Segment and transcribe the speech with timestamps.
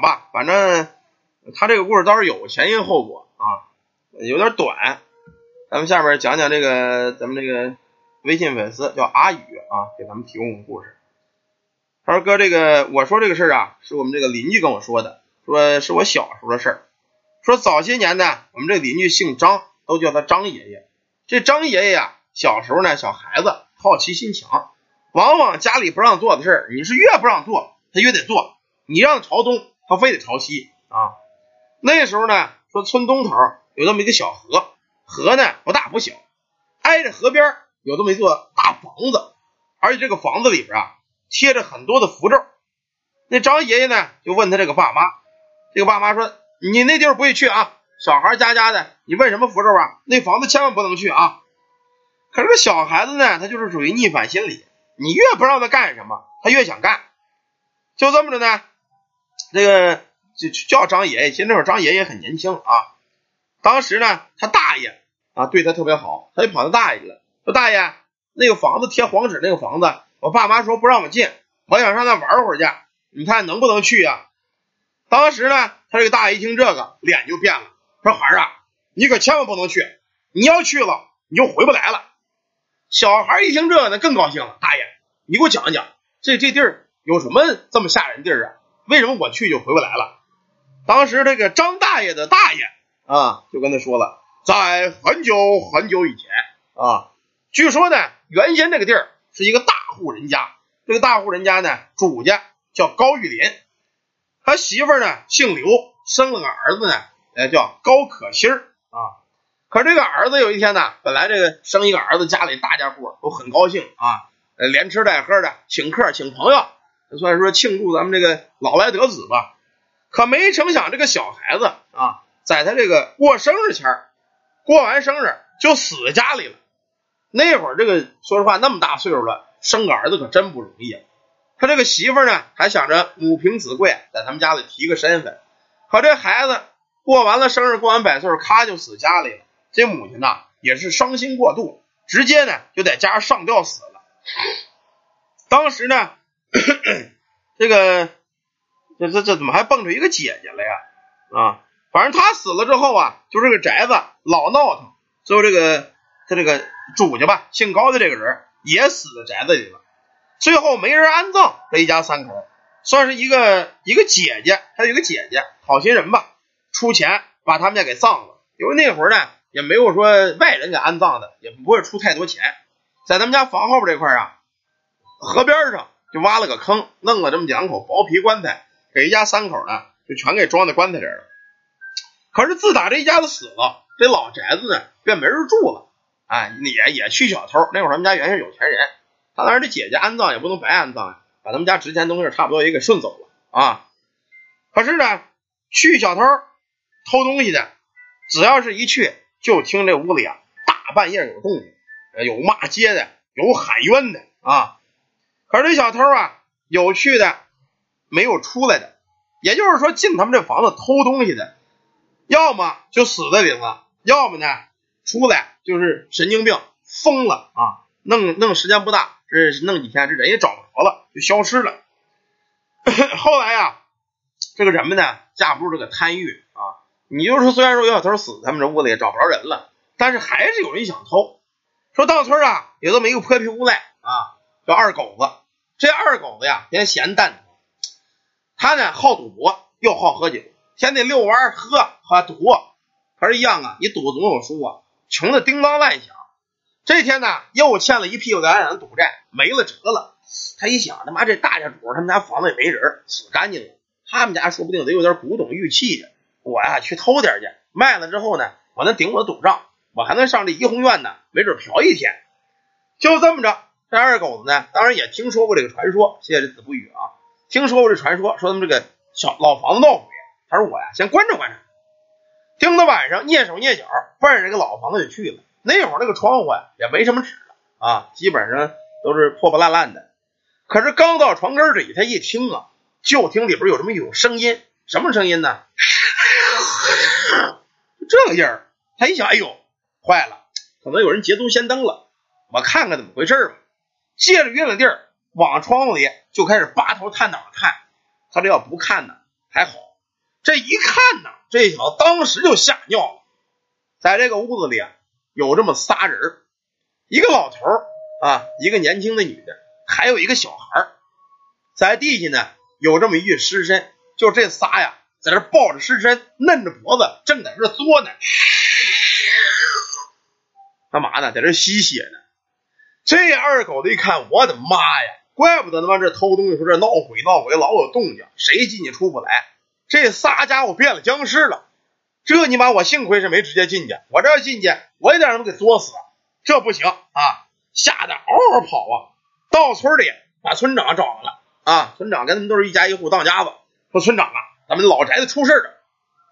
[0.00, 0.88] 讲吧，反正
[1.54, 3.68] 他这个故事倒是有前因后果啊，
[4.18, 5.00] 有点短。
[5.70, 7.76] 咱们下边讲讲这个咱们这个
[8.22, 10.96] 微信粉丝叫阿宇啊，给咱们提供的故事。
[12.06, 16.82] 他说：“哥，这个我说这个事儿啊，是我们这个邻居跟我说的，说是我小时候的事儿。
[17.42, 20.88] 说早些年呢，我们这邻居姓张，都叫他张爷爷。
[21.26, 24.70] 这张爷爷呀，小时候呢，小孩子好奇心强，
[25.12, 28.56] 往往家里不让做的事儿，你是越不让做，他越得做。
[28.86, 31.12] 你让朝东，他非得朝西啊。
[31.82, 33.30] 那时候呢，说村东头
[33.74, 34.68] 有这么一个小河。”
[35.12, 36.12] 河呢不大不小，
[36.82, 39.34] 挨着河边有这么一座大房子，
[39.80, 40.94] 而且这个房子里边啊
[41.28, 42.40] 贴着很多的符咒。
[43.28, 45.02] 那张爷爷呢就问他这个爸妈，
[45.74, 46.32] 这个爸妈说
[46.62, 49.98] ：“你那地儿不许去啊，小孩家家的，你问什么符咒啊？
[50.04, 51.40] 那房子千万不能去啊。”
[52.30, 54.64] 可是小孩子呢，他就是属于逆反心理，
[54.96, 57.00] 你越不让他干什么，他越想干。
[57.96, 58.62] 就这么着呢，
[59.52, 60.02] 那个
[60.36, 61.30] 就叫张爷爷。
[61.30, 62.94] 其实那会儿张爷爷很年轻啊，
[63.62, 64.98] 当时呢他大爷。
[65.32, 67.94] 啊，对他特别好，他就跑到大爷去了，说：“大爷，
[68.32, 71.30] 那个房子贴黄纸，那个房子，我爸妈说不让我进，
[71.66, 72.68] 我想上那玩会儿去，
[73.10, 74.26] 你看能不能去呀？”
[75.08, 77.70] 当时呢，他这个大爷一听这个，脸就变了，
[78.02, 78.48] 说：“孩儿啊，
[78.92, 79.86] 你可千万不能去，
[80.32, 82.02] 你要去了，你就回不来了。”
[82.90, 84.82] 小孩一听这个呢，更高兴了，大爷，
[85.26, 85.86] 你给我讲一讲，
[86.20, 88.48] 这这地儿有什么这么吓人地儿啊？
[88.90, 90.18] 为什么我去就回不来了？
[90.84, 92.64] 当时这个张大爷的大爷
[93.06, 94.20] 啊，就跟他说了。
[94.44, 96.28] 在很久很久以前
[96.74, 97.12] 啊，
[97.52, 97.96] 据说呢，
[98.26, 100.56] 原先这个地儿是一个大户人家。
[100.86, 103.52] 这个大户人家呢，主家叫高玉林，
[104.44, 105.68] 他媳妇呢姓刘，
[106.04, 106.94] 生了个儿子呢，
[107.36, 108.56] 呃，叫高可心儿
[108.90, 109.22] 啊。
[109.68, 116.66] 可这个儿子有一天呢，本来这个生一个儿子，家里大家伙都很高兴啊，呃，连吃带喝的，请客请朋友，
[117.18, 119.56] 算是说庆祝咱们这个老来得子吧。
[120.10, 123.86] 可没成想，这个小孩子啊，在他这个过生日前。
[124.62, 126.54] 过完生日就死家里了。
[127.30, 131.00] 那会儿这个说实话那么大岁数了，生个儿子可真不容易啊。
[131.58, 135.38] 他这个媳妇呢还想着母凭子贵，在他们家里提个身份。
[135.90, 136.60] 可这孩子
[137.02, 139.38] 过完了生日，过完百岁，咔就死家里了。
[139.72, 144.02] 这母亲呐也是伤心过度，直接呢就在家上吊死了。
[145.48, 146.10] 当时呢，
[147.58, 148.08] 这个
[148.98, 150.72] 这这这怎么还蹦出一个姐姐来呀？
[151.32, 151.60] 啊！
[151.92, 154.92] 反正他死了之后啊，就这个宅子老闹腾，
[155.24, 155.92] 最后这个
[156.28, 156.64] 他这个
[156.96, 159.80] 主家吧，姓高的这个人也死在宅子里了。
[160.38, 162.34] 最后没人安葬这一家三口，
[162.82, 166.26] 算是一个一个姐姐，还有一个姐姐，好心人吧，
[166.72, 168.40] 出钱把他们家给葬了。
[168.56, 169.16] 因为那会儿呢，
[169.50, 170.04] 也没有说
[170.38, 172.42] 外人给安葬的，也不会出太多钱。
[173.06, 174.38] 在他们家房后边这块啊，
[175.20, 181.26] 河边上就挖了个坑，弄了这么两口薄皮棺材，给一家三口呢，就全给装在棺材里了。
[182.32, 185.88] 可是自打这一家子死了，这老宅子呢便没人住了。
[186.26, 186.52] 哎，
[186.86, 187.68] 也也去小偷。
[187.72, 188.78] 那会儿他们家原先有钱人，
[189.34, 193.86] 他当然这姐姐安葬也不能白安葬呀，把他们家值钱东西差不多也给顺走了啊。
[194.72, 195.22] 可是呢，
[195.70, 196.22] 去小偷
[197.10, 197.72] 偷东西的，
[198.30, 201.72] 只要是一去，就听这屋里啊大半夜有动静，
[202.24, 204.78] 有骂街的，有喊冤的啊。
[205.50, 206.38] 可是这小偷啊，
[206.68, 207.36] 有去的，
[208.08, 208.96] 没有出来的。
[209.42, 211.56] 也就是说，进他们这房子偷东西的。
[212.26, 214.46] 要么就死在里了，要么呢
[215.04, 217.90] 出来就是神经病疯了啊！
[218.02, 221.74] 弄弄时间不大，这弄几天这人也找不着了，就消失了。
[223.18, 223.80] 后来呀，
[224.54, 231.40] 这个人们呢架不住这个贪欲啊，你就说虽然说有小偷死他们这屋里也找不着人了，但是还是有人想偷。
[231.92, 235.28] 说到村啊有这么一个泼皮无赖啊，叫二狗子。
[235.80, 237.42] 这二狗子呀偏闲蛋
[238.54, 240.42] 他呢好赌博又好喝酒。
[240.76, 242.38] 天天遛弯喝和赌，
[243.18, 246.14] 可是一样啊，你赌总有输啊，穷的叮当乱响。
[246.84, 250.16] 这天呢，又欠了一屁股的赌债，没了辙了。
[250.58, 253.68] 他一想，他妈这大家主他们家房子也没人，死干净了。
[254.06, 256.04] 他们家说不定得有点古董玉器，
[256.42, 259.62] 我呀去偷点去，卖了之后呢，我能顶我的赌账，
[259.94, 262.14] 我还能上这怡红院呢，没准嫖一天。
[262.98, 263.58] 就这么着，
[263.90, 270.06] 这二狗子呢，当然也听说过这个传说，谢谢这子不语啊，听说过这传说，说他们这个小老房子闹鬼。
[270.48, 271.56] 他说：“我呀，先观察观察。
[272.58, 273.84] 听到晚上，蹑手蹑脚，
[274.20, 275.42] 奔着这个老房子就去了。
[275.62, 278.72] 那会儿那个窗户呀，也没什么纸了啊，基本上
[279.04, 280.10] 都是破破烂烂的。
[280.66, 282.66] 可是刚到床根里，他一听啊，
[283.02, 285.62] 就听里边有这么一种声音，什么声音呢？
[288.08, 288.66] 这个音儿。
[288.98, 289.56] 他一想，哎呦，
[290.04, 290.44] 坏了，
[290.84, 292.08] 可能有人捷足先登了。
[292.52, 293.54] 我看看怎么回事吧。
[294.20, 297.72] 借着晕了地儿，往窗户里就开始拔头探脑的看。
[298.30, 299.16] 他这要不看呢，
[299.48, 299.72] 还好。”
[300.44, 303.22] 这一看呢，这小子当时就吓尿了。
[303.98, 304.90] 在这个屋子里啊，
[305.32, 306.18] 有这么仨人
[307.08, 307.58] 一个老头
[308.22, 309.52] 啊，一个年轻的女的，
[309.86, 310.88] 还有一个小孩
[311.76, 318.10] 在地下呢，有这么一具尸身，就这仨呀，在这抱着尸身，嫩着脖子，正在这作呢。
[320.92, 321.32] 干嘛呢？
[321.32, 322.19] 在这吸血呢。
[323.04, 325.10] 这二狗子一看，我的妈呀！
[325.34, 329.30] 怪不得他妈这偷东西说这闹鬼闹鬼老有动静，谁进去出不来。
[329.88, 331.64] 这仨家伙变了僵尸了。
[332.24, 334.68] 这你妈我幸亏是没直接进去，我这要进去，
[334.98, 335.92] 我也得让他给作死。
[336.44, 337.48] 这不行啊！
[337.72, 338.94] 吓得嗷嗷跑啊！
[339.50, 340.04] 到村里
[340.42, 341.94] 把村长找来了啊！
[341.96, 343.50] 村长跟他们都是一家一户当家子，
[343.92, 344.34] 说村长啊，
[344.68, 345.80] 咱们老宅子出事了。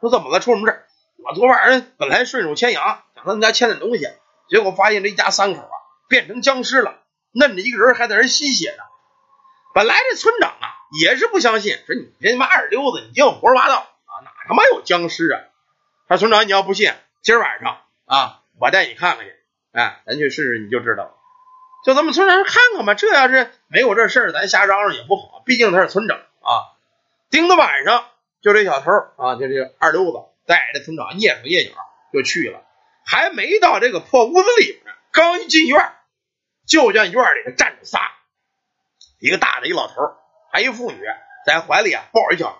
[0.00, 0.38] 说怎么了？
[0.40, 0.84] 出什么事？
[1.24, 4.06] 我昨晚上本来顺手牵羊，想他们家牵点东西。
[4.48, 5.77] 结果发现这一家三口啊
[6.08, 7.02] 变成僵尸了，
[7.32, 8.82] 嫩着一个人还在那吸血呢。
[9.74, 10.66] 本来这村长啊
[11.00, 15.40] 也是不相信，说你这他妈二流子，你净胡说八道啊，哪他妈有僵尸啊？
[16.08, 19.34] 他说村长，你要不信，今儿晚上啊我带你看看去，
[19.72, 21.14] 哎，咱去试试你就知道了。
[21.84, 26.74] 就咱们村长看看吧，这要是没有这事儿，咱瞎嚷嚷也不好，毕竟他是村长啊。
[27.30, 28.06] 盯到晚上，
[28.40, 31.76] 就这小偷啊，就这二流子带着村长蹑手蹑脚
[32.12, 32.64] 就去了。
[33.04, 35.92] 还没到这个破屋子里边，刚一进院，
[36.68, 37.98] 就见院里站着仨，
[39.18, 39.94] 一个大的一老头，
[40.52, 41.00] 还一妇女
[41.46, 42.58] 在怀里啊抱着一小孩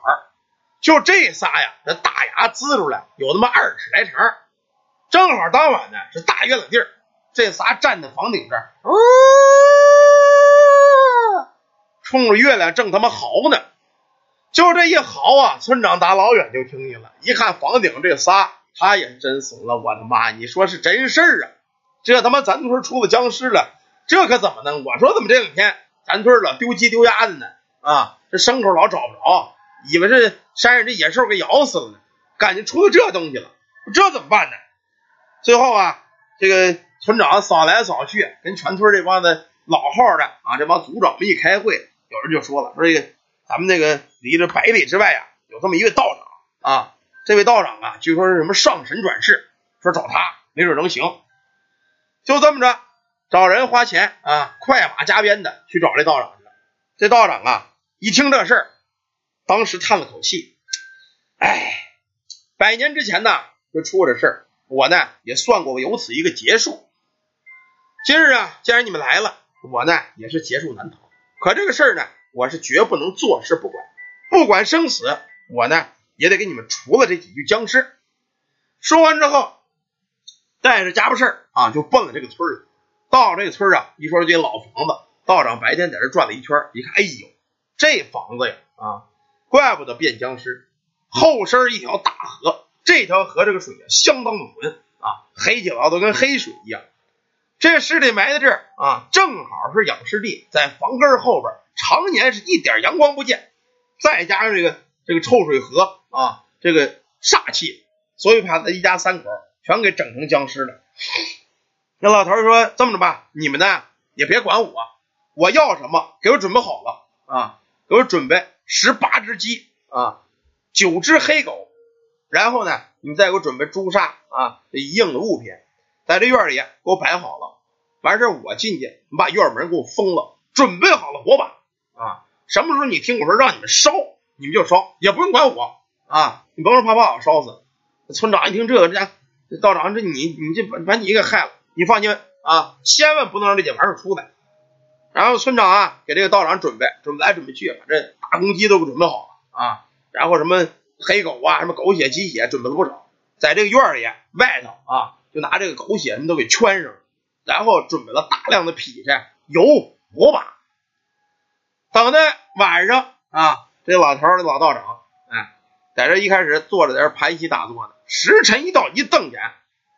[0.81, 4.13] 就这仨呀，这大牙呲出来有他妈二尺来长，
[5.11, 6.87] 正好当晚呢是大月亮地儿，
[7.35, 8.73] 这仨站在房顶这儿，
[12.03, 13.59] 冲着月亮正他妈嚎呢，
[14.53, 18.53] 就这一嚎啊，村长打老远就听见了，一看房顶这仨。
[18.81, 20.31] 他也真怂了，我的妈！
[20.31, 21.51] 你说是真事儿啊？
[22.05, 23.75] 这他妈咱村出了僵尸了，
[24.09, 24.85] 这可怎么弄？
[24.85, 27.47] 我说怎么这两天咱村老丢鸡丢鸭的呢？
[27.81, 29.55] 啊，这牲口老找不着，
[29.89, 32.01] 以为是山上这野兽给咬死了呢，
[32.39, 33.51] 感觉出了这东西了，
[33.95, 34.57] 这怎么办呢？
[35.45, 36.03] 最后啊，
[36.41, 41.75] 这个村长扫来扫去，跟全村这帮子老号的啊，这帮族长们一开会，
[42.09, 43.07] 有人就说了，说这个
[43.47, 46.05] 咱们这个离这百里之外呀，有这么一位道
[46.63, 46.95] 长啊。
[47.27, 49.51] 这位道长啊，据说是什么上神转世，
[49.83, 51.05] 说找他没准能行。
[52.25, 52.81] 就这么着，
[53.31, 56.51] 找人花钱啊，快马加鞭的去找这道长去了。
[56.97, 58.71] 这道长啊，一听这事儿，
[59.47, 60.59] 当时叹了口气
[61.39, 61.73] ：“哎，
[62.57, 63.41] 百年之前呢，
[63.73, 66.89] 就出过这事儿，我呢也算过有此一个劫数。
[68.07, 69.39] 今日啊，既然你们来了，
[69.71, 70.99] 我呢也是劫数难逃。
[71.41, 73.85] 可这个事儿呢，我是绝不能坐视不管，
[74.31, 75.19] 不管生死，
[75.55, 75.89] 我呢。”
[76.19, 77.97] 也得给你们除了这几具僵尸。
[78.81, 79.57] 说完之后，
[80.61, 82.67] 带着家伙事儿啊，就奔了这个村
[83.11, 84.95] 到这村啊，一说这老房子，
[85.27, 87.29] 道长白天在这转了一圈，一看，哎呦，
[87.77, 89.05] 这房子呀啊，
[89.49, 90.69] 怪不得变僵尸。
[91.09, 96.83] 后身一条大河，这条河这个水啊，相当的浑啊，黑起来都跟黑水一样。
[97.59, 103.51] 这尸体埋在这儿啊，正好是养尸地，在房根后边，常年是一点阳光不见，
[104.01, 105.99] 再加上这个这个臭水河。
[106.11, 107.85] 啊，这个煞气，
[108.17, 109.29] 所以把他一家三口
[109.63, 110.81] 全给整成僵尸了。
[112.01, 113.83] 那老头说：“这么着吧，你们呢
[114.15, 114.73] 也别管我，
[115.35, 117.59] 我要什么给我准备好了啊，
[117.89, 120.21] 给我准备十八只鸡啊，
[120.73, 121.69] 九只黑狗，
[122.29, 125.51] 然后呢，你再给我准备朱砂啊，这一应的物品，
[126.07, 127.59] 在这院里给我摆好了。
[128.01, 131.57] 完事我进去，你把院门给我封了，准备好了火把
[132.01, 133.91] 啊，什么时候你听我说让你们烧，
[134.37, 137.63] 你们就烧，也不用管我。”啊，你甭说怕把我烧死。
[138.15, 139.11] 村长一听这个，这
[139.51, 141.51] 这道长，这你你这把把你给害了。
[141.79, 142.11] 你放心
[142.43, 144.33] 啊，千万不能让这些玩意儿出来。
[145.13, 149.87] 然后村长啊，给这个道长准备准备来准备去，把这大公鸡都给准备好了啊。
[150.11, 150.67] 然后什么
[150.99, 153.09] 黑狗啊，什么狗血鸡血准备了不少，
[153.39, 156.99] 在这个院里外头啊，就拿这个狗血什么都给圈上了，
[157.45, 159.63] 然后准备了大量的劈柴、油、
[160.13, 160.57] 火把。
[161.93, 162.19] 等到
[162.59, 164.83] 晚上啊，这老头儿、老道长
[165.31, 165.55] 哎。
[165.95, 169.41] 在这一开始坐着在这盘膝打坐呢，时辰一到，一瞪眼，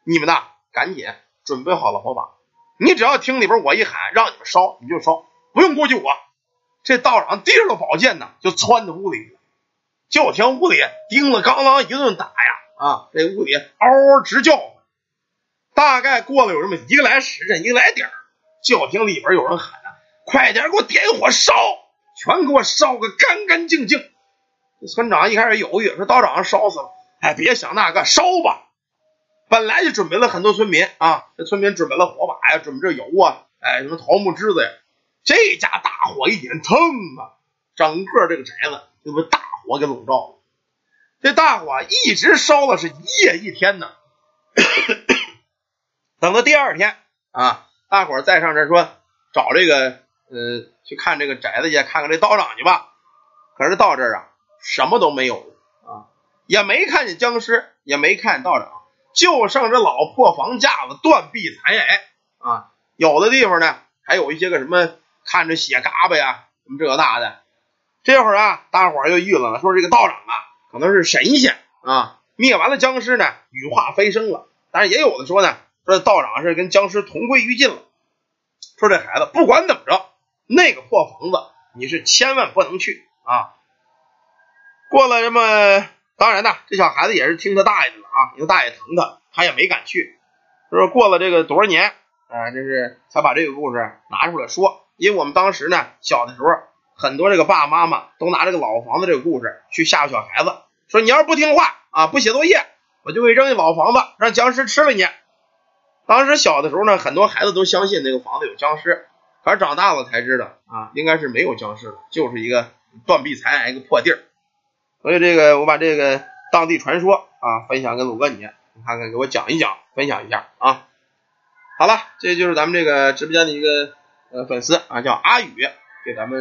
[0.05, 1.07] 你们呐，赶紧
[1.51, 2.31] 准备好了火把，
[2.79, 6.13] 你只要听里边我一喊，让你们烧，你就烧，不用顾及我。
[6.85, 9.41] 这道长提着了宝剑呢，就窜到屋里去了，
[10.09, 10.79] 就听屋里
[11.11, 14.57] 叮了咣啷一顿打呀，啊，这屋里嗷嗷直叫。
[15.75, 18.13] 大概过了有这么一个来时辰，一个来点儿，
[18.65, 21.53] 就听里边有人喊啊：“快点给我点火烧，
[22.17, 23.99] 全给我烧个干干净净。”
[24.95, 26.91] 村长一开始犹豫，说：“道长烧死了。”
[27.21, 28.70] 哎，别想那个，烧吧。
[29.51, 34.71] 本来就准备了很多村民啊，这村民准备了火把呀，准备这油啊，哎，什么桃木枝子呀。
[35.25, 36.77] 这家大火一点，腾
[37.19, 37.35] 啊，
[37.75, 40.39] 整个这个宅子就被大火给笼罩了。
[41.21, 43.91] 这大火一直烧了是一夜一天呢。
[46.21, 46.97] 等到第二天
[47.33, 48.89] 啊，大伙再上这说
[49.35, 52.93] 找这个呃去看这个宅子去，看看这道长去吧。
[53.57, 54.29] 可是到这儿啊，
[54.63, 55.53] 什么都没有
[55.85, 56.07] 啊，
[56.47, 58.80] 也没看见僵尸，也没看见道长，
[59.15, 61.85] 就剩这老破房架子断壁残垣
[62.39, 62.71] 啊。
[62.97, 64.91] 有的地方呢，还有一些个什么
[65.25, 67.41] 看着血嘎巴呀，什么这那的。
[68.03, 70.35] 这会儿啊，大伙儿又议论了，说这个道长啊，
[70.73, 74.49] 可能是神仙啊，灭完了僵尸呢，羽化飞升了。
[74.71, 77.83] 但是也有的说呢，说道长是跟僵尸同归于尽了。
[78.79, 80.07] 说这孩子不管怎么着，
[80.47, 81.39] 那个破房子
[81.75, 83.55] 你是千万不能去啊。
[84.91, 85.87] 过了这么，
[86.21, 90.19] 当然呢，这小孩子也是听他大爷的啊，因为大爷疼他，他也没敢去。
[90.69, 91.95] 说过了这个多少年
[92.29, 93.79] 啊，这是才把这个故事
[94.11, 94.87] 拿出来说。
[94.97, 96.49] 因为我们当时呢，小的时候。
[97.03, 100.53] 很多这个爸爸妈妈都拿这个老房子这个故事去吓唬小孩子，
[100.87, 102.67] 说你要是不听话啊，不写作业，
[103.05, 105.07] 我就会扔进老房子，让僵尸吃了你。
[106.07, 109.07] 当时小的时候呢，很多孩子都相信那个房子有僵尸，
[109.43, 112.69] 可是长大了才知道啊，应该是没有僵尸的，就是一个
[113.07, 114.19] 断壁残垣一个破地儿。
[115.03, 118.37] 所以这个我把这个当地传说啊分享给鲁哥你，
[118.75, 120.87] 你看看给我讲一讲，分享一下啊。
[121.79, 123.95] 好了，这就是咱们这个直播间的一个
[124.31, 125.55] 呃粉丝啊，叫阿宇，
[126.05, 126.39] 给咱们。